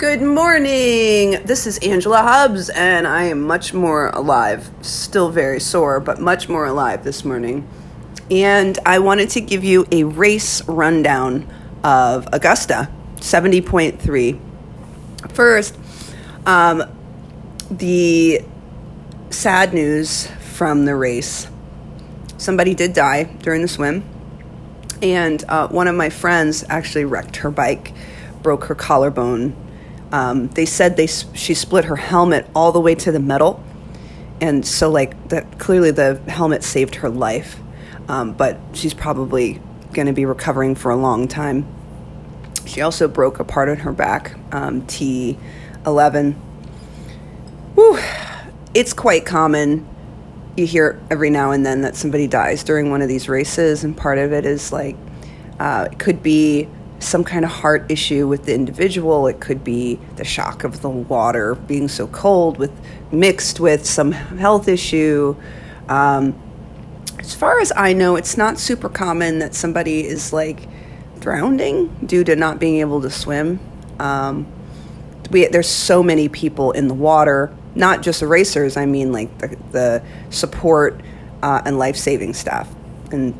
Good 0.00 0.22
morning. 0.22 1.32
This 1.44 1.66
is 1.66 1.76
Angela 1.80 2.22
Hubbs, 2.22 2.70
and 2.70 3.06
I 3.06 3.24
am 3.24 3.42
much 3.42 3.74
more 3.74 4.06
alive. 4.06 4.70
Still 4.80 5.28
very 5.28 5.60
sore, 5.60 6.00
but 6.00 6.18
much 6.18 6.48
more 6.48 6.64
alive 6.64 7.04
this 7.04 7.22
morning. 7.22 7.68
And 8.30 8.78
I 8.86 9.00
wanted 9.00 9.28
to 9.28 9.42
give 9.42 9.62
you 9.62 9.86
a 9.92 10.04
race 10.04 10.66
rundown 10.66 11.46
of 11.84 12.26
Augusta 12.32 12.88
70.3. 13.16 14.40
First, 15.34 15.78
um, 16.46 16.82
the 17.70 18.40
sad 19.28 19.74
news 19.74 20.28
from 20.54 20.86
the 20.86 20.94
race 20.94 21.46
somebody 22.38 22.74
did 22.74 22.94
die 22.94 23.24
during 23.24 23.60
the 23.60 23.68
swim, 23.68 24.02
and 25.02 25.44
uh, 25.46 25.68
one 25.68 25.88
of 25.88 25.94
my 25.94 26.08
friends 26.08 26.64
actually 26.70 27.04
wrecked 27.04 27.36
her 27.36 27.50
bike, 27.50 27.92
broke 28.42 28.64
her 28.64 28.74
collarbone 28.74 29.54
um, 30.12 30.48
they 30.48 30.66
said 30.66 30.96
they 30.96 31.06
she 31.06 31.54
split 31.54 31.84
her 31.84 31.96
helmet 31.96 32.46
all 32.54 32.72
the 32.72 32.80
way 32.80 32.94
to 32.96 33.12
the 33.12 33.20
metal, 33.20 33.62
and 34.40 34.66
so 34.66 34.90
like 34.90 35.28
that 35.28 35.58
clearly 35.58 35.90
the 35.90 36.20
helmet 36.28 36.64
saved 36.64 36.96
her 36.96 37.08
life, 37.08 37.60
um, 38.08 38.32
but 38.32 38.58
she's 38.72 38.94
probably 38.94 39.60
going 39.92 40.06
to 40.06 40.12
be 40.12 40.24
recovering 40.24 40.74
for 40.74 40.90
a 40.90 40.96
long 40.96 41.28
time. 41.28 41.66
She 42.66 42.80
also 42.80 43.08
broke 43.08 43.40
a 43.40 43.44
part 43.44 43.68
in 43.68 43.78
her 43.78 43.92
back, 43.92 44.36
um, 44.52 44.82
T11. 44.82 46.34
Whew. 47.74 47.98
It's 48.74 48.92
quite 48.92 49.26
common. 49.26 49.88
You 50.56 50.66
hear 50.66 51.00
every 51.10 51.30
now 51.30 51.50
and 51.50 51.66
then 51.66 51.82
that 51.82 51.96
somebody 51.96 52.26
dies 52.26 52.62
during 52.62 52.90
one 52.90 53.02
of 53.02 53.08
these 53.08 53.28
races, 53.28 53.82
and 53.82 53.96
part 53.96 54.18
of 54.18 54.32
it 54.32 54.44
is 54.44 54.72
like 54.72 54.96
uh, 55.58 55.88
it 55.90 55.98
could 55.98 56.22
be 56.22 56.68
some 57.00 57.24
kind 57.24 57.44
of 57.44 57.50
heart 57.50 57.90
issue 57.90 58.28
with 58.28 58.44
the 58.44 58.54
individual. 58.54 59.26
It 59.26 59.40
could 59.40 59.64
be 59.64 59.98
the 60.16 60.24
shock 60.24 60.64
of 60.64 60.82
the 60.82 60.90
water 60.90 61.54
being 61.54 61.88
so 61.88 62.06
cold, 62.06 62.58
with 62.58 62.72
mixed 63.10 63.58
with 63.58 63.84
some 63.86 64.12
health 64.12 64.68
issue. 64.68 65.34
Um, 65.88 66.40
as 67.18 67.34
far 67.34 67.60
as 67.60 67.72
I 67.74 67.94
know, 67.94 68.16
it's 68.16 68.36
not 68.36 68.58
super 68.58 68.88
common 68.88 69.40
that 69.40 69.54
somebody 69.54 70.06
is 70.06 70.32
like 70.32 70.68
drowning 71.18 71.88
due 72.06 72.22
to 72.24 72.36
not 72.36 72.60
being 72.60 72.76
able 72.80 73.00
to 73.02 73.10
swim. 73.10 73.58
Um, 73.98 74.46
we, 75.30 75.46
there's 75.46 75.68
so 75.68 76.02
many 76.02 76.28
people 76.28 76.72
in 76.72 76.88
the 76.88 76.94
water, 76.94 77.54
not 77.74 78.02
just 78.02 78.20
the 78.20 78.26
racers. 78.26 78.76
I 78.76 78.86
mean, 78.86 79.12
like 79.12 79.38
the, 79.38 79.56
the 79.72 80.02
support 80.30 81.00
uh, 81.42 81.62
and 81.64 81.78
life 81.78 81.96
saving 81.96 82.34
staff, 82.34 82.68
and 83.10 83.34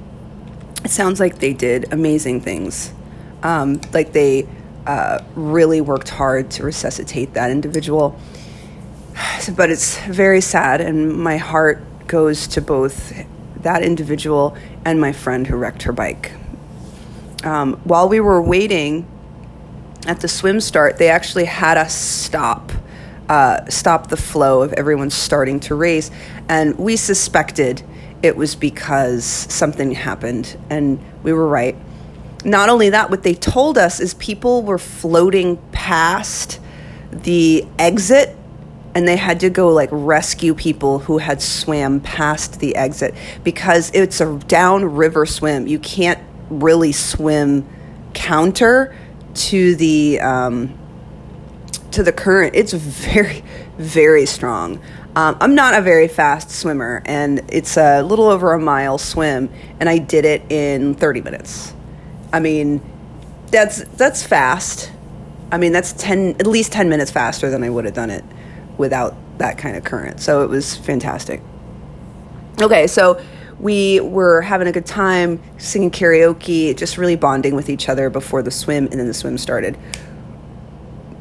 it 0.83 0.91
sounds 0.91 1.21
like 1.21 1.39
they 1.39 1.53
did 1.53 1.93
amazing 1.93 2.41
things 2.41 2.95
um, 3.43 3.81
like 3.93 4.13
they 4.13 4.47
uh, 4.87 5.23
really 5.35 5.81
worked 5.81 6.09
hard 6.09 6.51
to 6.53 6.63
resuscitate 6.63 7.35
that 7.35 7.51
individual. 7.51 8.19
But 9.57 9.71
it's 9.71 9.99
very 10.01 10.41
sad, 10.41 10.81
and 10.81 11.13
my 11.13 11.37
heart 11.37 11.83
goes 12.07 12.47
to 12.49 12.61
both 12.61 13.13
that 13.63 13.83
individual 13.83 14.57
and 14.85 15.01
my 15.01 15.13
friend 15.13 15.47
who 15.47 15.57
wrecked 15.57 15.83
her 15.83 15.93
bike. 15.93 16.33
Um, 17.45 17.75
while 17.85 18.09
we 18.09 18.21
were 18.21 18.41
waiting 18.41 19.07
at 20.07 20.21
the 20.21 20.29
swim 20.29 20.61
start, 20.61 20.99
they 20.99 21.09
actually 21.09 21.45
had 21.45 21.77
us 21.77 21.95
stop. 21.95 22.73
Uh, 23.29 23.65
stop 23.69 24.09
the 24.09 24.17
flow 24.17 24.63
of 24.63 24.73
everyone 24.73 25.11
starting 25.11 25.61
to 25.61 25.75
race. 25.75 26.11
And 26.49 26.77
we 26.79 26.97
suspected 26.97 27.83
it 28.23 28.37
was 28.37 28.55
because 28.55 29.25
something 29.25 29.93
happened, 29.93 30.57
and 30.69 30.99
we 31.23 31.33
were 31.33 31.47
right 31.47 31.77
not 32.45 32.69
only 32.69 32.91
that, 32.91 33.11
what 33.11 33.23
they 33.23 33.35
told 33.35 33.79
us 33.79 34.01
is 34.01 34.15
people 34.15 34.63
were 34.63 34.79
floating 34.79 35.57
past 35.73 36.61
the 37.11 37.67
exit 37.79 38.37
and 38.95 39.07
they 39.07 39.17
had 39.17 39.41
to 39.41 39.51
go 39.51 39.69
like 39.69 39.89
rescue 39.93 40.55
people 40.55 40.99
who 40.99 41.19
had 41.19 41.41
swam 41.41 42.01
past 42.01 42.61
the 42.61 42.75
exit 42.75 43.15
because 43.45 43.91
it's 43.95 44.21
a 44.21 44.39
downriver 44.49 45.27
swim. 45.27 45.67
You 45.67 45.79
can't 45.79 46.21
really 46.49 46.93
swim 46.93 47.69
counter 48.15 48.97
to 49.35 49.77
the 49.77 50.21
um, 50.21 50.77
to 51.93 52.03
the 52.03 52.13
current. 52.13 52.55
It's 52.57 52.73
very 52.73 53.45
very 53.79 54.27
strong. 54.27 54.81
Um, 55.17 55.37
I'm 55.41 55.55
not 55.55 55.75
a 55.75 55.83
very 55.83 56.07
fast 56.07 56.51
swimmer, 56.51 57.03
and 57.05 57.43
it's 57.49 57.77
a 57.77 58.03
little 58.03 58.29
over 58.29 58.53
a 58.53 58.61
mile 58.61 58.97
swim, 58.97 59.51
and 59.81 59.89
I 59.89 59.99
did 59.99 60.25
it 60.25 60.43
in 60.51 60.95
30 60.95 61.21
minutes. 61.23 61.75
I 62.33 62.41
mean, 62.41 62.81
that's 63.51 63.83
that's 63.97 64.23
fast. 64.23 64.93
I 65.53 65.59
mean, 65.59 65.73
that's 65.73 65.93
10 65.95 66.37
at 66.39 66.47
least 66.47 66.73
10 66.73 66.89
minutes 66.89 67.11
faster 67.11 67.51
than 67.51 67.65
I 67.65 67.71
would 67.71 67.85
have 67.85 67.95
done 67.95 68.11
it 68.11 68.25
without 68.79 69.17
that 69.39 69.59
kind 69.59 69.77
of 69.77 69.85
current. 69.85 70.21
So 70.21 70.43
it 70.43 70.49
was 70.49 70.77
fantastic. 70.77 71.43
Okay, 72.61 72.87
so 72.87 73.21
we 73.59 74.01
were 74.01 74.41
having 74.43 74.69
a 74.69 74.73
good 74.73 74.87
time 74.87 75.43
singing 75.59 75.91
karaoke, 75.91 76.77
just 76.77 76.97
really 76.97 77.17
bonding 77.17 77.55
with 77.55 77.69
each 77.69 77.89
other 77.89 78.11
before 78.11 78.43
the 78.43 78.51
swim 78.51 78.87
and 78.87 79.01
then 79.01 79.07
the 79.07 79.15
swim 79.15 79.37
started. 79.39 79.77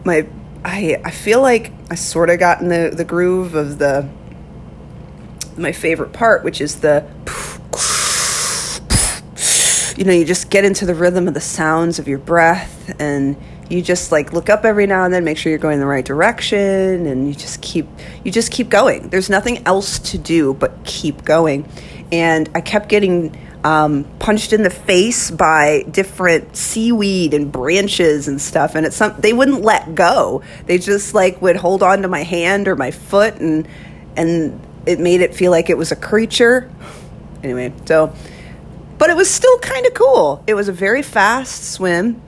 My 0.06 0.28
I 0.64 1.02
I 1.04 1.12
feel 1.12 1.42
like 1.42 1.72
I 1.90 1.96
sort 1.96 2.30
of 2.30 2.40
got 2.40 2.62
in 2.62 2.70
the 2.70 2.92
the 2.94 3.06
groove 3.06 3.56
of 3.56 3.80
the 3.80 4.08
my 5.58 5.72
favorite 5.72 6.14
part, 6.14 6.44
which 6.44 6.62
is 6.62 6.78
the 6.78 7.06
you 10.00 10.06
know, 10.06 10.14
you 10.14 10.24
just 10.24 10.50
get 10.50 10.64
into 10.64 10.86
the 10.86 10.96
rhythm 10.96 11.28
of 11.28 11.34
the 11.34 11.42
sounds 11.42 12.00
of 12.00 12.08
your 12.08 12.20
breath 12.20 12.96
and 13.02 13.36
you 13.70 13.82
just 13.82 14.14
like 14.14 14.32
look 14.32 14.50
up 14.50 14.64
every 14.64 14.88
now 14.88 15.04
and 15.04 15.14
then 15.14 15.26
make 15.26 15.38
sure 15.38 15.50
you're 15.50 15.60
going 15.60 15.74
in 15.74 15.82
the 15.82 15.86
right 15.86 16.06
direction 16.06 17.06
and 17.06 17.28
you 17.28 17.34
just 17.34 17.62
keep 17.62 17.86
you 18.24 18.32
just 18.32 18.50
keep 18.50 18.70
going. 18.70 19.10
There's 19.10 19.30
nothing 19.30 19.62
else 19.68 20.00
to 20.12 20.18
do 20.18 20.54
but 20.54 20.86
keep 20.86 21.26
going. 21.26 21.68
And 22.14 22.50
i 22.56 22.62
kept 22.62 22.88
getting 22.88 23.38
um, 23.66 24.06
punched 24.20 24.54
in 24.54 24.64
the 24.64 24.70
face 24.70 25.32
by 25.32 25.84
different 25.92 26.56
seaweed 26.56 27.34
and 27.34 27.52
branches 27.52 28.30
and 28.30 28.42
stuff 28.42 28.76
and 28.76 28.86
it's 28.86 28.96
some 28.96 29.20
they 29.20 29.34
wouldn't 29.34 29.64
let 29.64 29.96
go. 29.96 30.44
They 30.66 30.78
just 30.78 31.14
like 31.14 31.42
would 31.42 31.58
hold 31.58 31.84
on 31.84 32.04
to 32.04 32.08
my 32.08 32.24
hand 32.24 32.70
or 32.70 32.78
my 32.78 32.92
foot 32.92 33.36
and 33.36 33.68
and 34.16 34.66
it 34.86 35.02
made 35.02 35.20
it 35.20 35.36
feel 35.36 35.52
like 35.52 35.70
it 35.70 35.78
was 35.78 35.92
a 35.92 35.98
creature. 35.98 36.72
Anyway 37.44 37.74
so 37.84 38.14
but 39.00 39.10
it 39.10 39.16
was 39.16 39.30
still 39.30 39.58
kind 39.60 39.88
of 39.88 39.94
cool. 39.96 40.44
It 40.46 40.54
was 40.54 40.68
a 40.68 40.74
very 40.74 41.02
fast 41.02 41.72
swim. 41.72 42.22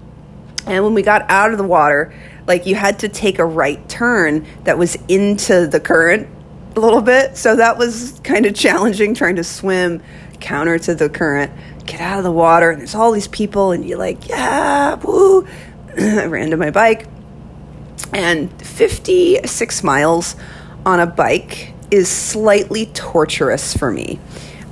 And 0.65 0.83
when 0.83 0.93
we 0.93 1.03
got 1.03 1.29
out 1.29 1.51
of 1.51 1.57
the 1.57 1.63
water, 1.65 2.13
like 2.47 2.65
you 2.65 2.75
had 2.75 2.99
to 2.99 3.09
take 3.09 3.39
a 3.39 3.45
right 3.45 3.87
turn 3.89 4.47
that 4.63 4.77
was 4.77 4.97
into 5.07 5.67
the 5.67 5.79
current 5.79 6.29
a 6.75 6.79
little 6.79 7.01
bit. 7.01 7.35
So 7.35 7.57
that 7.57 7.77
was 7.77 8.19
kind 8.23 8.45
of 8.45 8.55
challenging 8.55 9.13
trying 9.13 9.35
to 9.35 9.43
swim 9.43 10.01
counter 10.39 10.79
to 10.79 10.95
the 10.95 11.09
current, 11.09 11.51
get 11.85 11.99
out 11.99 12.17
of 12.17 12.23
the 12.23 12.31
water, 12.31 12.71
and 12.71 12.79
there's 12.79 12.95
all 12.95 13.11
these 13.11 13.27
people, 13.27 13.71
and 13.71 13.85
you're 13.85 13.99
like, 13.99 14.27
yeah, 14.27 14.95
woo. 14.95 15.45
I 15.97 16.25
ran 16.25 16.51
to 16.51 16.57
my 16.57 16.71
bike. 16.71 17.07
And 18.13 18.49
56 18.65 19.83
miles 19.83 20.35
on 20.85 20.99
a 20.99 21.05
bike 21.05 21.73
is 21.91 22.09
slightly 22.09 22.85
torturous 22.87 23.75
for 23.75 23.91
me 23.91 24.19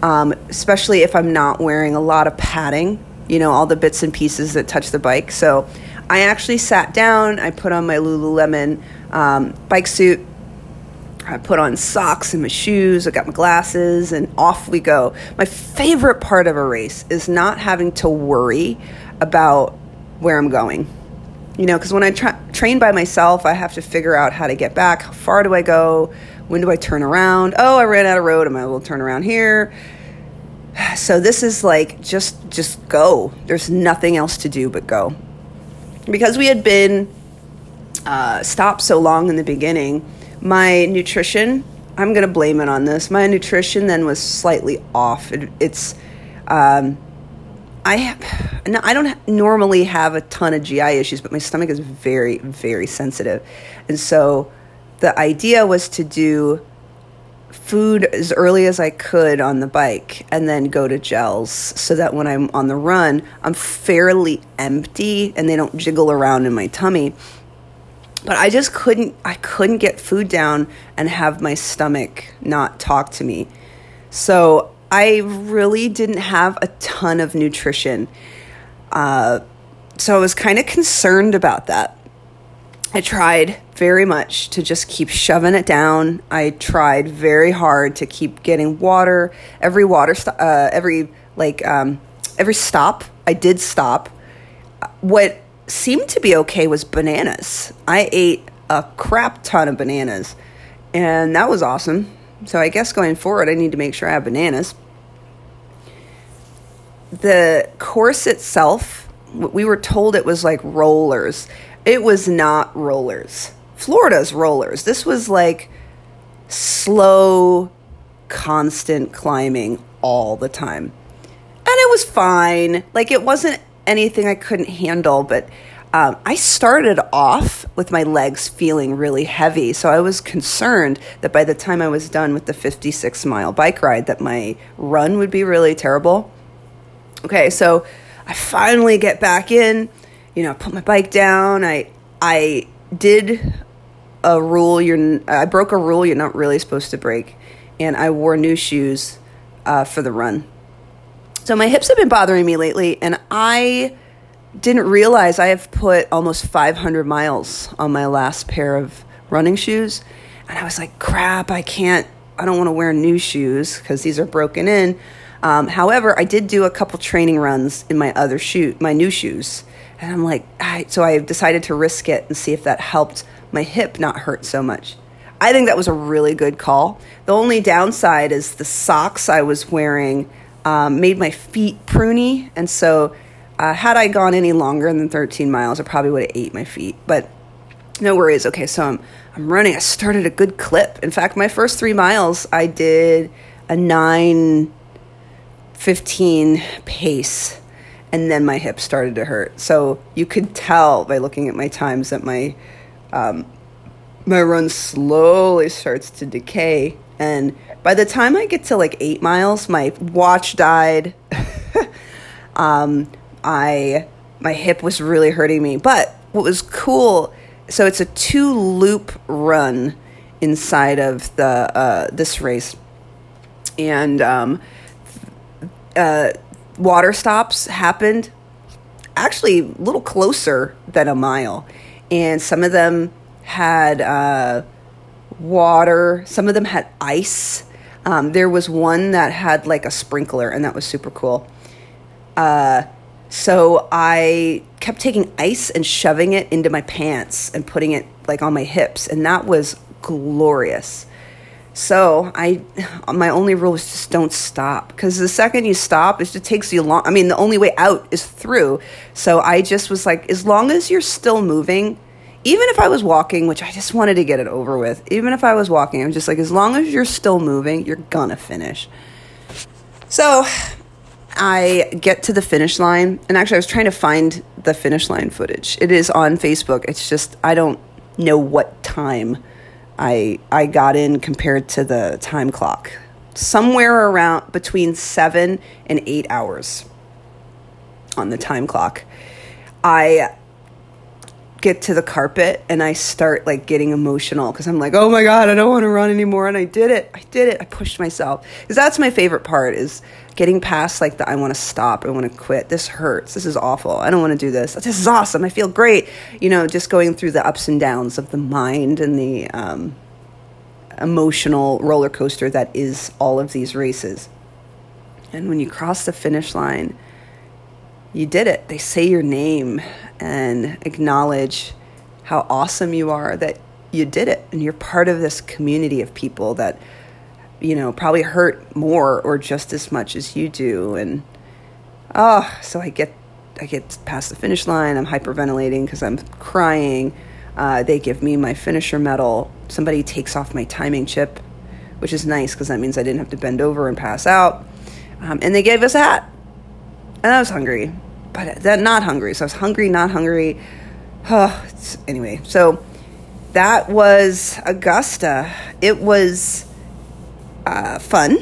um, 0.02 0.34
especially 0.50 1.02
if 1.02 1.16
I'm 1.16 1.34
not 1.34 1.60
wearing 1.60 1.96
a 1.96 2.00
lot 2.00 2.28
of 2.28 2.38
padding, 2.38 3.04
you 3.28 3.40
know, 3.40 3.52
all 3.52 3.66
the 3.66 3.76
bits 3.76 4.04
and 4.04 4.14
pieces 4.14 4.54
that 4.54 4.68
touch 4.68 4.92
the 4.92 5.00
bike. 5.00 5.32
So 5.32 5.68
I 6.10 6.22
actually 6.22 6.58
sat 6.58 6.94
down, 6.94 7.40
I 7.40 7.52
put 7.52 7.72
on 7.72 7.86
my 7.86 7.98
Lululemon 7.98 8.82
um, 9.12 9.54
bike 9.68 9.88
suit, 9.88 10.26
I 11.26 11.38
put 11.38 11.60
on 11.60 11.78
socks 11.78 12.34
and 12.34 12.42
my 12.42 12.48
shoes, 12.48 13.08
I 13.08 13.12
got 13.12 13.28
my 13.28 13.34
glasses, 13.34 14.12
and 14.12 14.34
off 14.38 14.68
we 14.68 14.80
go. 14.80 15.14
My 15.38 15.46
favorite 15.46 16.22
part 16.22 16.48
of 16.48 16.56
a 16.56 16.66
race 16.66 17.06
is 17.10 17.30
not 17.30 17.60
having 17.60 17.92
to 17.94 18.10
worry 18.10 18.78
about 19.22 19.78
where 20.20 20.40
I'm 20.40 20.50
going. 20.50 20.88
You 21.58 21.66
know, 21.66 21.78
because 21.78 21.92
when 21.92 22.04
I 22.04 22.12
tra- 22.12 22.42
train 22.54 22.80
by 22.80 22.94
myself, 22.94 23.46
I 23.46 23.54
have 23.54 23.74
to 23.74 23.82
figure 23.82 24.16
out 24.16 24.32
how 24.34 24.48
to 24.48 24.56
get 24.56 24.74
back. 24.74 25.04
How 25.04 25.12
far 25.12 25.44
do 25.44 25.54
I 25.54 25.62
go? 25.62 26.14
When 26.50 26.62
do 26.62 26.70
I 26.72 26.76
turn 26.76 27.04
around? 27.04 27.54
Oh, 27.58 27.78
I 27.78 27.86
ran 27.86 28.08
out 28.08 28.18
of 28.18 28.24
road. 28.24 28.48
Am 28.48 28.56
I 28.56 28.64
able 28.64 28.80
to 28.80 28.86
turn 28.86 29.02
around 29.02 29.24
here? 29.24 29.74
So 30.96 31.20
this 31.20 31.44
is 31.44 31.64
like 31.64 32.02
just 32.02 32.50
just 32.50 32.88
go. 32.88 33.34
There's 33.46 33.70
nothing 33.70 34.16
else 34.18 34.38
to 34.38 34.50
do 34.50 34.70
but 34.70 34.88
go. 34.88 35.14
Because 36.10 36.38
we 36.38 36.46
had 36.46 36.64
been 36.64 37.14
uh, 38.06 38.44
stopped 38.44 38.82
so 38.82 39.00
long 39.00 39.30
in 39.30 39.36
the 39.36 39.44
beginning, 39.44 40.06
my 40.42 40.86
nutrition. 40.86 41.64
I'm 41.98 42.14
gonna 42.14 42.28
blame 42.28 42.62
it 42.62 42.70
on 42.70 42.86
this. 42.86 43.12
My 43.12 43.28
nutrition 43.28 43.88
then 43.88 44.06
was 44.06 44.20
slightly 44.20 44.82
off. 44.96 45.32
It, 45.32 45.50
it's 45.60 45.96
um, 46.48 46.98
I 47.86 47.98
have, 47.98 48.64
I 48.84 48.94
don't 48.94 49.28
normally 49.28 49.84
have 49.86 50.16
a 50.16 50.22
ton 50.22 50.54
of 50.54 50.64
GI 50.64 50.80
issues, 50.80 51.22
but 51.22 51.32
my 51.32 51.40
stomach 51.40 51.70
is 51.70 51.80
very, 51.80 52.38
very 52.38 52.88
sensitive. 52.88 53.46
And 53.88 54.00
so 54.00 54.52
the 55.00 55.18
idea 55.18 55.66
was 55.66 55.90
to 55.90 56.04
do 56.04 56.66
food 57.52 58.06
as 58.06 58.32
early 58.34 58.66
as 58.66 58.80
I 58.80 58.90
could 58.90 59.42
on 59.42 59.60
the 59.60 59.68
bike 59.68 60.26
and 60.32 60.48
then 60.48 60.66
go 60.66 60.88
to 60.88 61.00
gels 61.00 61.52
so 61.52 61.96
that 61.96 62.14
when 62.14 62.28
I'm 62.28 62.50
on 62.54 62.68
the 62.68 62.76
run, 62.76 63.24
I'm 63.44 63.54
fairly 63.54 64.42
empty 64.58 65.34
and 65.36 65.48
they 65.48 65.56
don't 65.56 65.78
jiggle 65.78 66.12
around 66.12 66.46
in 66.46 66.54
my 66.54 66.68
tummy. 66.68 67.14
but 68.26 68.36
I 68.36 68.50
just 68.50 68.74
couldn't 68.74 69.16
I 69.24 69.36
couldn't 69.36 69.78
get 69.78 70.00
food 70.00 70.28
down 70.28 70.68
and 70.98 71.08
have 71.08 71.42
my 71.42 71.54
stomach 71.54 72.34
not 72.42 72.80
talk 72.80 73.12
to 73.12 73.24
me. 73.24 73.48
So 74.10 74.72
I 74.92 75.18
really 75.20 75.88
didn't 75.90 76.18
have 76.18 76.58
a 76.62 76.68
ton 76.80 77.20
of 77.20 77.36
nutrition. 77.36 78.08
Uh, 78.92 79.42
so 79.98 80.16
I 80.16 80.20
was 80.20 80.34
kind 80.34 80.58
of 80.58 80.66
concerned 80.66 81.36
about 81.36 81.68
that. 81.68 81.99
I 82.92 83.02
tried 83.02 83.62
very 83.76 84.06
much 84.06 84.50
to 84.50 84.64
just 84.64 84.88
keep 84.88 85.10
shoving 85.10 85.54
it 85.54 85.68
down. 85.68 86.24
I 86.32 86.50
tried 86.50 87.08
very 87.08 87.52
hard 87.52 87.98
to 87.98 88.08
keep 88.08 88.42
getting 88.42 88.80
water. 88.80 89.32
Every 89.62 89.86
water, 89.86 90.16
st- 90.16 90.40
uh, 90.40 90.70
every 90.72 91.10
like 91.36 91.66
um, 91.66 92.02
every 92.40 92.56
stop, 92.56 93.04
I 93.28 93.34
did 93.34 93.60
stop. 93.60 94.10
What 95.02 95.40
seemed 95.68 96.10
to 96.10 96.20
be 96.20 96.36
okay 96.38 96.66
was 96.66 96.84
bananas. 96.84 97.72
I 97.88 98.10
ate 98.12 98.50
a 98.72 98.84
crap 98.98 99.44
ton 99.44 99.68
of 99.68 99.78
bananas, 99.78 100.36
and 100.92 101.36
that 101.36 101.48
was 101.48 101.62
awesome. 101.62 102.12
So 102.46 102.60
I 102.60 102.70
guess 102.70 102.92
going 102.92 103.16
forward, 103.16 103.50
I 103.50 103.54
need 103.54 103.74
to 103.74 103.78
make 103.78 103.94
sure 103.94 104.10
I 104.10 104.14
have 104.14 104.24
bananas. 104.24 104.74
The 107.12 107.70
course 107.78 108.26
itself, 108.26 109.08
we 109.34 109.64
were 109.66 109.78
told 109.78 110.16
it 110.16 110.26
was 110.26 110.44
like 110.44 110.60
rollers. 110.64 111.48
It 111.86 112.04
was 112.04 112.28
not 112.28 112.76
rollers. 112.76 113.52
Florida's 113.76 114.34
rollers. 114.34 114.84
This 114.84 115.06
was 115.06 115.30
like 115.30 115.70
slow, 116.48 117.72
constant 118.28 119.14
climbing 119.14 119.82
all 120.02 120.36
the 120.36 120.50
time. 120.50 120.92
And 121.26 121.68
it 121.68 121.90
was 121.90 122.04
fine. 122.04 122.84
Like 122.94 123.12
it 123.12 123.24
wasn't 123.24 123.62
anything 123.88 124.28
I 124.28 124.36
couldn't 124.36 124.70
handle, 124.70 125.24
but 125.24 125.50
um, 125.92 126.18
I 126.24 126.36
started 126.36 127.00
off 127.12 127.66
with 127.76 127.92
my 127.92 128.04
legs 128.04 128.48
feeling 128.48 128.96
really 128.96 129.24
heavy, 129.24 129.74
so 129.74 129.90
I 129.90 130.02
was 130.02 130.22
concerned 130.22 131.00
that 131.22 131.34
by 131.34 131.44
the 131.44 131.56
time 131.56 131.82
I 131.82 131.88
was 131.88 132.10
done 132.10 132.36
with 132.36 132.46
the 132.46 132.54
56 132.54 133.26
mile 133.26 133.52
bike 133.52 133.82
ride, 133.82 134.06
that 134.06 134.22
my 134.22 134.56
run 134.78 135.18
would 135.18 135.32
be 135.32 135.44
really 135.44 135.74
terrible. 135.74 136.32
Okay, 137.26 137.50
so 137.50 137.88
I 138.28 138.34
finally 138.34 139.00
get 139.00 139.20
back 139.20 139.52
in, 139.52 139.90
you 140.40 140.44
know, 140.44 140.52
I 140.52 140.54
put 140.54 140.74
my 140.74 140.80
bike 140.80 141.12
down. 141.12 141.66
I 141.66 141.92
I 142.22 142.66
did 142.98 143.54
a 144.24 144.42
rule 144.42 144.82
you're 144.82 145.20
I 145.30 145.44
broke 145.44 145.74
a 145.74 145.78
rule 145.78 146.06
you're 146.06 146.16
not 146.16 146.34
really 146.34 146.60
supposed 146.60 146.92
to 146.92 146.98
break, 146.98 147.36
and 147.78 147.98
I 147.98 148.12
wore 148.12 148.38
new 148.38 148.56
shoes 148.56 149.20
uh, 149.66 149.84
for 149.84 150.02
the 150.02 150.14
run. 150.14 150.48
So 151.44 151.58
my 151.58 151.68
hips 151.68 151.90
have 151.90 151.98
been 151.98 152.08
bothering 152.08 152.46
me 152.46 152.56
lately, 152.56 153.02
and 153.02 153.20
I 153.30 153.98
didn't 154.58 154.88
realize 154.88 155.40
I 155.40 155.48
have 155.48 155.72
put 155.72 156.08
almost 156.10 156.48
500 156.48 157.04
miles 157.04 157.74
on 157.78 157.92
my 157.92 158.06
last 158.06 158.48
pair 158.48 158.78
of 158.78 159.04
running 159.30 159.58
shoes. 159.58 160.06
And 160.48 160.58
I 160.58 160.64
was 160.64 160.80
like, 160.80 161.00
crap, 161.00 161.52
I 161.52 161.64
can't, 161.64 162.08
I 162.38 162.46
don't 162.46 162.58
want 162.58 162.70
to 162.70 162.72
wear 162.72 162.94
new 162.94 163.18
shoes 163.18 163.78
because 163.78 164.04
these 164.04 164.20
are 164.20 164.26
broken 164.26 164.70
in. 164.70 164.98
Um, 165.44 165.68
however, 165.68 166.18
I 166.18 166.24
did 166.24 166.48
do 166.48 166.64
a 166.64 166.70
couple 166.70 166.98
training 166.98 167.40
runs 167.40 167.84
in 167.90 167.98
my 167.98 168.14
other 168.14 168.40
shoe, 168.40 168.78
my 168.80 168.94
new 168.94 169.10
shoes. 169.10 169.66
And 170.02 170.12
I'm 170.12 170.24
like, 170.24 170.46
I, 170.60 170.86
so 170.88 171.04
I 171.04 171.20
decided 171.20 171.64
to 171.64 171.76
risk 171.76 172.08
it 172.08 172.26
and 172.28 172.38
see 172.38 172.54
if 172.54 172.64
that 172.64 172.80
helped 172.80 173.26
my 173.52 173.64
hip 173.64 174.00
not 174.00 174.18
hurt 174.20 174.46
so 174.46 174.64
much. 174.64 174.96
I 175.42 175.54
think 175.54 175.68
that 175.68 175.78
was 175.78 175.88
a 175.88 175.94
really 175.94 176.36
good 176.36 176.58
call. 176.58 177.00
The 177.26 177.34
only 177.34 177.62
downside 177.62 178.32
is 178.32 178.56
the 178.56 178.66
socks 178.66 179.30
I 179.30 179.42
was 179.42 179.72
wearing 179.72 180.30
um, 180.66 181.00
made 181.00 181.18
my 181.18 181.32
feet 181.32 181.86
pruny. 181.86 182.50
And 182.56 182.70
so 182.70 183.16
uh, 183.58 183.74
had 183.74 183.98
I 183.98 184.08
gone 184.08 184.34
any 184.34 184.54
longer 184.54 184.92
than 184.92 185.10
13 185.10 185.50
miles, 185.50 185.80
I 185.80 185.84
probably 185.84 186.12
would 186.12 186.24
have 186.24 186.32
ate 186.36 186.54
my 186.54 186.66
feet. 186.66 186.96
But 187.08 187.30
no 188.02 188.16
worries. 188.16 188.46
Okay, 188.46 188.66
so 188.66 188.84
I'm 188.84 189.00
I'm 189.36 189.52
running. 189.52 189.76
I 189.76 189.80
started 189.80 190.26
a 190.26 190.30
good 190.30 190.58
clip. 190.58 191.00
In 191.04 191.12
fact, 191.12 191.36
my 191.36 191.48
first 191.48 191.80
three 191.80 191.94
miles, 191.94 192.48
I 192.52 192.68
did 192.68 193.32
a 193.68 193.76
nine 193.76 194.74
fifteen 195.74 196.62
pace, 196.86 197.60
and 198.12 198.32
then 198.32 198.46
my 198.46 198.58
hips 198.58 198.84
started 198.84 199.16
to 199.16 199.26
hurt. 199.26 199.60
So 199.60 200.00
you 200.16 200.26
could 200.26 200.56
tell 200.56 201.06
by 201.06 201.18
looking 201.18 201.48
at 201.48 201.56
my 201.56 201.68
times 201.68 202.10
that 202.10 202.24
my 202.24 202.56
um, 203.14 203.46
my 204.26 204.42
run 204.42 204.70
slowly 204.70 205.70
starts 205.70 206.10
to 206.12 206.26
decay. 206.26 206.98
And 207.18 207.56
by 207.84 207.94
the 207.94 208.06
time 208.06 208.36
I 208.36 208.46
get 208.46 208.64
to 208.66 208.78
like 208.78 208.96
eight 209.00 209.22
miles, 209.22 209.70
my 209.70 209.94
watch 210.00 210.56
died. 210.56 211.14
um, 212.56 213.12
I 213.44 214.08
my 214.40 214.54
hip 214.54 214.82
was 214.84 215.02
really 215.02 215.32
hurting 215.32 215.62
me. 215.62 215.78
But 215.78 216.16
what 216.32 216.44
was 216.44 216.62
cool, 216.62 217.34
so 217.68 217.86
it's 217.86 218.00
a 218.00 218.06
two 218.06 218.54
loop 218.54 219.20
run 219.28 219.96
inside 220.42 221.00
of 221.00 221.36
the 221.36 221.46
uh, 221.46 222.08
this 222.12 222.42
race, 222.42 222.76
and 223.78 224.22
um, 224.22 224.62
uh, 225.96 226.32
water 226.80 227.14
stops 227.14 227.68
happened 227.68 228.32
actually 229.16 229.60
a 229.60 229.64
little 229.64 230.02
closer 230.02 230.76
than 230.88 231.08
a 231.08 231.16
mile, 231.16 231.68
and 232.10 232.42
some 232.42 232.64
of 232.64 232.72
them 232.72 233.12
had 233.44 234.02
uh, 234.02 234.64
water, 235.40 236.24
some 236.26 236.48
of 236.48 236.54
them 236.54 236.66
had 236.66 236.88
ice. 237.02 237.66
Um, 238.06 238.32
there 238.32 238.50
was 238.50 238.70
one 238.70 239.12
that 239.12 239.32
had 239.32 239.68
like 239.68 239.86
a 239.86 239.92
sprinkler, 239.92 240.50
and 240.50 240.64
that 240.64 240.74
was 240.74 240.86
super 240.86 241.12
cool. 241.12 241.46
Uh, 242.38 242.84
so 243.28 243.88
I 243.92 244.64
kept 244.80 245.00
taking 245.02 245.32
ice 245.38 245.70
and 245.70 245.86
shoving 245.86 246.34
it 246.34 246.52
into 246.52 246.70
my 246.70 246.82
pants 246.82 247.52
and 247.54 247.68
putting 247.68 247.92
it 247.92 248.06
like 248.28 248.42
on 248.42 248.54
my 248.54 248.64
hips, 248.64 249.06
and 249.08 249.26
that 249.26 249.46
was 249.46 249.76
glorious. 250.02 251.06
So 251.74 252.32
I, 252.36 252.62
my 253.12 253.30
only 253.30 253.56
rule 253.56 253.76
is 253.76 253.86
just 253.86 254.12
don't 254.12 254.34
stop 254.34 254.90
because 254.90 255.18
the 255.18 255.28
second 255.28 255.66
you 255.66 255.74
stop, 255.74 256.22
it 256.22 256.26
just 256.26 256.44
takes 256.44 256.74
you 256.74 256.82
long. 256.82 257.04
I 257.06 257.12
mean, 257.12 257.28
the 257.28 257.38
only 257.38 257.58
way 257.58 257.74
out 257.78 258.08
is 258.12 258.26
through. 258.26 258.80
So 259.14 259.40
I 259.40 259.62
just 259.62 259.90
was 259.90 260.06
like, 260.06 260.30
as 260.30 260.46
long 260.46 260.72
as 260.72 260.90
you're 260.90 261.02
still 261.02 261.42
moving, 261.42 261.98
even 262.44 262.68
if 262.70 262.80
I 262.80 262.88
was 262.88 263.04
walking, 263.04 263.48
which 263.48 263.62
I 263.62 263.72
just 263.72 263.94
wanted 263.94 264.16
to 264.16 264.24
get 264.24 264.40
it 264.40 264.48
over 264.48 264.78
with, 264.78 265.04
even 265.12 265.34
if 265.34 265.44
I 265.44 265.54
was 265.54 265.70
walking, 265.70 266.04
I'm 266.04 266.12
just 266.12 266.28
like, 266.28 266.40
as 266.40 266.52
long 266.52 266.76
as 266.76 266.92
you're 266.92 267.06
still 267.06 267.40
moving, 267.40 267.86
you're 267.86 267.98
gonna 267.98 268.38
finish. 268.38 268.90
So 270.08 270.44
I 271.36 271.92
get 272.00 272.24
to 272.24 272.34
the 272.34 272.42
finish 272.42 272.80
line, 272.80 273.20
and 273.30 273.38
actually, 273.38 273.56
I 273.56 273.60
was 273.60 273.68
trying 273.68 273.86
to 273.86 273.92
find 273.92 274.44
the 274.64 274.74
finish 274.74 275.10
line 275.10 275.30
footage. 275.30 275.78
It 275.82 275.92
is 275.92 276.10
on 276.10 276.38
Facebook. 276.38 276.86
It's 276.88 277.10
just 277.10 277.38
I 277.44 277.56
don't 277.56 277.80
know 278.18 278.38
what 278.38 278.82
time 278.84 279.38
I 280.00 280.40
I 280.52 280.66
got 280.66 280.96
in 280.96 281.20
compared 281.20 281.68
to 281.70 281.84
the 281.84 282.18
time 282.22 282.52
clock. 282.52 282.92
Somewhere 283.36 284.08
around 284.10 284.52
between 284.52 284.96
seven 284.96 285.60
and 285.86 286.02
eight 286.06 286.26
hours 286.30 286.86
on 288.18 288.30
the 288.30 288.38
time 288.38 288.66
clock. 288.66 289.04
I 289.84 290.36
get 291.62 291.82
to 291.84 291.94
the 291.94 292.02
carpet 292.02 292.64
and 292.70 292.82
I 292.82 292.94
start 292.94 293.46
like 293.46 293.66
getting 293.66 293.90
emotional 293.90 294.52
because 294.52 294.68
I'm 294.68 294.80
like, 294.80 294.94
oh 294.94 295.10
my 295.10 295.24
god, 295.24 295.50
I 295.50 295.56
don't 295.56 295.70
want 295.70 295.84
to 295.84 295.90
run 295.90 296.10
anymore, 296.10 296.48
and 296.48 296.58
I 296.58 296.66
did 296.66 296.92
it. 296.92 297.12
I 297.14 297.22
did 297.32 297.50
it. 297.50 297.62
I 297.62 297.66
pushed 297.66 298.00
myself 298.00 298.46
because 298.62 298.76
that's 298.76 299.00
my 299.00 299.10
favorite 299.10 299.44
part 299.44 299.76
is 299.76 300.02
getting 300.36 300.62
past 300.62 301.02
like 301.02 301.18
the 301.18 301.30
I 301.30 301.36
want 301.36 301.54
to 301.54 301.60
stop. 301.60 302.06
I 302.06 302.10
want 302.10 302.32
to 302.32 302.38
quit. 302.38 302.70
This 302.70 302.88
hurts. 302.88 303.34
This 303.34 303.46
is 303.46 303.58
awful. 303.58 303.92
I 303.92 304.10
don't 304.10 304.22
want 304.22 304.32
to 304.32 304.46
do 304.46 304.52
this. 304.52 304.76
This 304.76 305.00
is 305.00 305.08
awesome. 305.08 305.44
I 305.44 305.50
feel 305.50 305.68
great. 305.68 306.08
You 306.40 306.50
know, 306.50 306.66
just 306.68 306.90
going 306.90 307.16
through 307.16 307.32
the 307.32 307.46
ups 307.46 307.68
and 307.68 307.80
downs 307.80 308.18
of 308.18 308.32
the 308.32 308.38
mind 308.38 309.00
and 309.00 309.20
the 309.20 309.50
um, 309.52 309.96
emotional 310.98 311.80
roller 311.80 312.10
coaster 312.10 312.50
that 312.50 312.74
is 312.74 313.12
all 313.20 313.40
of 313.40 313.52
these 313.52 313.76
races. 313.76 314.30
And 315.34 315.50
when 315.50 315.60
you 315.60 315.70
cross 315.70 316.06
the 316.06 316.14
finish 316.14 316.56
line, 316.56 316.98
you 318.14 318.26
did 318.26 318.48
it. 318.48 318.68
They 318.68 318.78
say 318.78 319.08
your 319.08 319.22
name 319.22 319.82
and 320.20 320.78
acknowledge 320.82 321.74
how 322.24 322.46
awesome 322.50 322.94
you 322.94 323.10
are 323.10 323.36
that 323.38 323.60
you 323.92 324.06
did 324.06 324.28
it. 324.28 324.46
And 324.52 324.62
you're 324.62 324.74
part 324.74 325.08
of 325.08 325.20
this 325.20 325.42
community 325.42 326.02
of 326.02 326.14
people 326.14 326.54
that 326.56 326.80
you 327.60 327.76
know 327.76 327.92
probably 327.92 328.22
hurt 328.22 328.76
more 328.76 329.22
or 329.22 329.38
just 329.38 329.74
as 329.74 329.92
much 329.92 330.16
as 330.16 330.36
you 330.36 330.50
do. 330.50 330.96
And 330.96 331.24
oh 332.16 332.50
so 332.62 332.80
i 332.80 332.90
get 332.90 333.14
i 333.62 333.66
get 333.66 333.98
past 334.06 334.30
the 334.30 334.36
finish 334.36 334.68
line. 334.68 334.98
I'm 334.98 335.08
hyperventilating 335.08 335.86
because 335.86 336.04
i'm 336.04 336.18
crying. 336.18 337.16
Uh, 337.58 337.84
they 337.84 338.00
give 338.00 338.24
me 338.24 338.38
my 338.38 338.54
finisher 338.54 339.00
medal. 339.00 339.52
Somebody 339.68 340.04
takes 340.04 340.36
off 340.36 340.54
my 340.54 340.66
timing 340.66 341.06
chip 341.06 341.40
which 342.00 342.14
is 342.14 342.26
nice 342.26 342.54
because 342.54 342.70
that 342.70 342.80
means 342.80 342.98
i 342.98 343.04
didn't 343.04 343.20
have 343.20 343.30
to 343.30 343.38
bend 343.38 343.60
over 343.60 343.88
and 343.88 343.98
pass 343.98 344.26
out. 344.26 344.66
Um, 345.20 345.40
and 345.42 345.54
they 345.54 345.64
gave 345.64 345.84
us 345.84 345.96
a 345.96 346.00
hat. 346.00 346.30
And 347.24 347.34
i 347.34 347.40
was 347.40 347.50
hungry 347.50 347.92
but 348.34 348.62
then 348.62 348.84
not 348.84 349.04
hungry. 349.04 349.34
So 349.34 349.44
I 349.44 349.46
was 349.46 349.54
hungry, 349.54 349.90
not 349.90 350.12
hungry. 350.12 350.60
Oh, 351.30 351.66
anyway, 352.08 352.42
so 352.44 352.84
that 353.54 353.90
was 353.90 354.60
Augusta. 354.66 355.52
It 355.82 356.00
was 356.00 356.66
uh, 357.66 358.00
fun. 358.00 358.38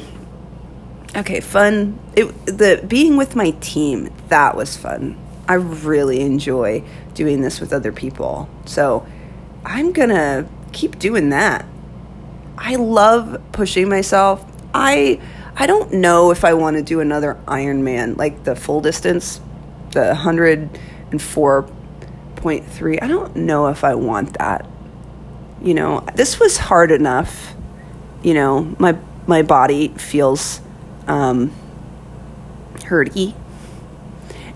Okay, 1.16 1.40
fun. 1.40 1.98
It 2.14 2.26
the 2.46 2.84
being 2.86 3.16
with 3.16 3.34
my 3.34 3.50
team 3.60 4.10
that 4.28 4.56
was 4.56 4.76
fun. 4.76 5.16
I 5.48 5.54
really 5.54 6.20
enjoy 6.20 6.84
doing 7.14 7.40
this 7.40 7.60
with 7.60 7.72
other 7.72 7.92
people. 7.92 8.48
So 8.66 9.06
I'm 9.64 9.92
going 9.92 10.10
to 10.10 10.46
keep 10.72 10.98
doing 10.98 11.30
that. 11.30 11.64
I 12.58 12.76
love 12.76 13.40
pushing 13.52 13.88
myself. 13.88 14.44
I 14.74 15.20
I 15.56 15.66
don't 15.66 15.94
know 15.94 16.30
if 16.30 16.44
I 16.44 16.54
want 16.54 16.76
to 16.76 16.82
do 16.82 17.00
another 17.00 17.38
Ironman, 17.46 18.16
like 18.16 18.44
the 18.44 18.54
full 18.54 18.80
distance, 18.80 19.40
the 19.92 20.14
104.3. 20.14 23.02
I 23.02 23.06
don't 23.06 23.36
know 23.36 23.68
if 23.68 23.84
I 23.84 23.94
want 23.94 24.38
that. 24.38 24.66
You 25.62 25.74
know, 25.74 26.04
this 26.14 26.38
was 26.38 26.56
hard 26.56 26.90
enough. 26.90 27.54
You 28.22 28.34
know, 28.34 28.74
my 28.78 28.96
my 29.26 29.42
body 29.42 29.88
feels 29.88 30.60
um, 31.06 31.52
hurty. 32.76 33.34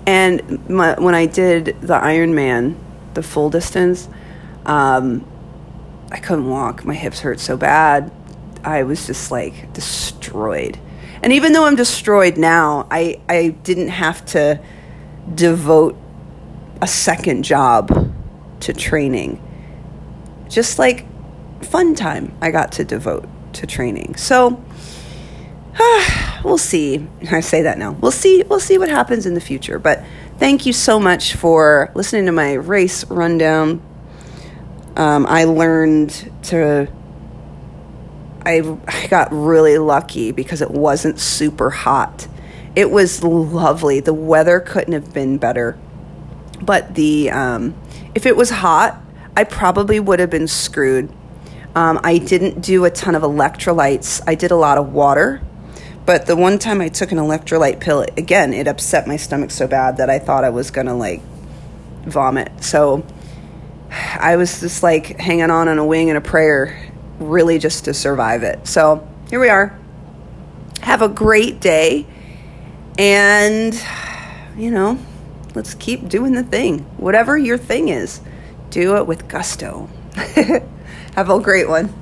And 0.07 0.69
my, 0.69 0.99
when 0.99 1.15
I 1.15 1.27
did 1.27 1.77
the 1.81 1.95
Ironman, 1.95 2.77
the 3.15 3.23
full 3.23 3.51
distance, 3.51 4.09
um, 4.67 5.25
I 6.11 6.19
couldn't 6.19 6.49
walk. 6.49 6.85
My 6.85 6.95
hips 6.95 7.21
hurt 7.21 7.39
so 7.39 7.57
bad. 7.57 8.11
I 8.65 8.83
was 8.83 9.07
just 9.07 9.31
like 9.31 9.73
destroyed. 9.73 10.79
And 11.23 11.33
even 11.33 11.53
though 11.53 11.65
I'm 11.65 11.77
destroyed 11.77 12.37
now, 12.37 12.89
I, 12.91 13.21
I 13.29 13.49
didn't 13.63 13.89
have 13.89 14.25
to 14.27 14.61
devote 15.35 15.97
a 16.81 16.87
second 16.87 17.45
job 17.45 18.13
to 18.61 18.73
training. 18.73 19.41
Just 20.49 20.79
like 20.79 21.07
fun 21.65 21.95
time 21.95 22.37
I 22.41 22.51
got 22.51 22.73
to 22.73 22.85
devote 22.85 23.29
to 23.55 23.67
training. 23.67 24.17
So 24.17 24.63
we'll 26.45 26.59
see. 26.59 27.07
I 27.31 27.41
say 27.41 27.63
that 27.63 27.79
now. 27.79 27.93
We'll 27.93 28.11
see. 28.11 28.43
We'll 28.43 28.61
see 28.61 28.79
what 28.79 28.89
happens 28.89 29.27
in 29.27 29.35
the 29.35 29.41
future. 29.41 29.79
But 29.79 30.05
thank 30.39 30.67
you 30.67 30.73
so 30.73 30.99
much 30.99 31.35
for 31.35 31.91
listening 31.95 32.27
to 32.27 32.33
my 32.33 32.55
race 32.55 33.05
rundown. 33.05 33.83
Um, 34.97 35.27
I 35.27 35.45
learned 35.45 36.31
to. 36.45 36.91
I, 38.45 38.77
I 38.89 39.07
got 39.07 39.29
really 39.33 39.79
lucky 39.79 40.33
because 40.33 40.63
it 40.63 40.71
wasn't 40.71 41.21
super 41.21 41.71
hot. 41.71 42.27
It 42.75 42.91
was 42.91 43.23
lovely. 43.23 44.01
The 44.01 44.15
weather 44.15 44.61
couldn't 44.61 44.95
have 44.95 45.13
been 45.13 45.39
better. 45.39 45.79
But 46.61 46.95
the 46.95 47.31
um, 47.31 47.75
if 48.15 48.27
it 48.27 48.37
was 48.37 48.51
hot, 48.51 49.01
I 49.37 49.45
probably 49.45 50.01
would 50.01 50.21
have 50.21 50.31
been 50.31 50.49
screwed. 50.49 51.13
Um, 51.75 52.01
I 52.05 52.19
didn't 52.19 52.61
do 52.61 52.85
a 52.85 52.91
ton 52.91 53.15
of 53.15 53.23
electrolytes. 53.23 54.21
I 54.27 54.35
did 54.35 54.51
a 54.51 54.57
lot 54.57 54.79
of 54.79 54.93
water 54.93 55.43
but 56.05 56.27
the 56.27 56.35
one 56.35 56.59
time 56.59 56.81
I 56.81 56.89
took 56.89 57.13
an 57.13 57.19
electrolyte 57.19 57.81
pill, 57.81 58.03
again, 58.17 58.53
it 58.53 58.67
upset 58.67 59.07
my 59.07 59.17
stomach 59.17 59.51
so 59.51 59.69
bad 59.69 59.99
that 59.99 60.11
I 60.11 60.19
thought 60.19 60.45
I 60.45 60.51
was 60.51 60.71
going 60.71 60.89
to 60.89 60.95
like 60.95 61.23
vomit. 62.05 62.65
So 62.65 63.07
I 63.91 64.37
was 64.37 64.61
just 64.61 64.83
like 64.83 65.19
hanging 65.21 65.51
on 65.51 65.69
on 65.69 65.79
a 65.79 65.87
wing 65.87 66.09
and 66.11 66.19
a 66.19 66.21
prayer, 66.21 66.93
really 67.21 67.59
just 67.59 67.85
to 67.85 67.95
survive 67.95 68.43
it. 68.43 68.67
So 68.67 69.09
here 69.31 69.39
we 69.39 69.49
are. 69.49 69.79
Have 70.81 71.03
a 71.03 71.09
great 71.09 71.61
day. 71.61 72.07
And, 72.99 73.75
you 74.57 74.71
know, 74.71 74.99
let's 75.55 75.75
keep 75.75 76.09
doing 76.09 76.33
the 76.33 76.43
thing. 76.43 76.81
Whatever 76.99 77.37
your 77.37 77.59
thing 77.59 77.89
is, 77.89 78.21
do 78.71 78.97
it 78.97 79.07
with 79.07 79.29
gusto. 79.29 79.89
Have 81.15 81.31
a 81.31 81.41
great 81.41 81.69
one. 81.69 82.02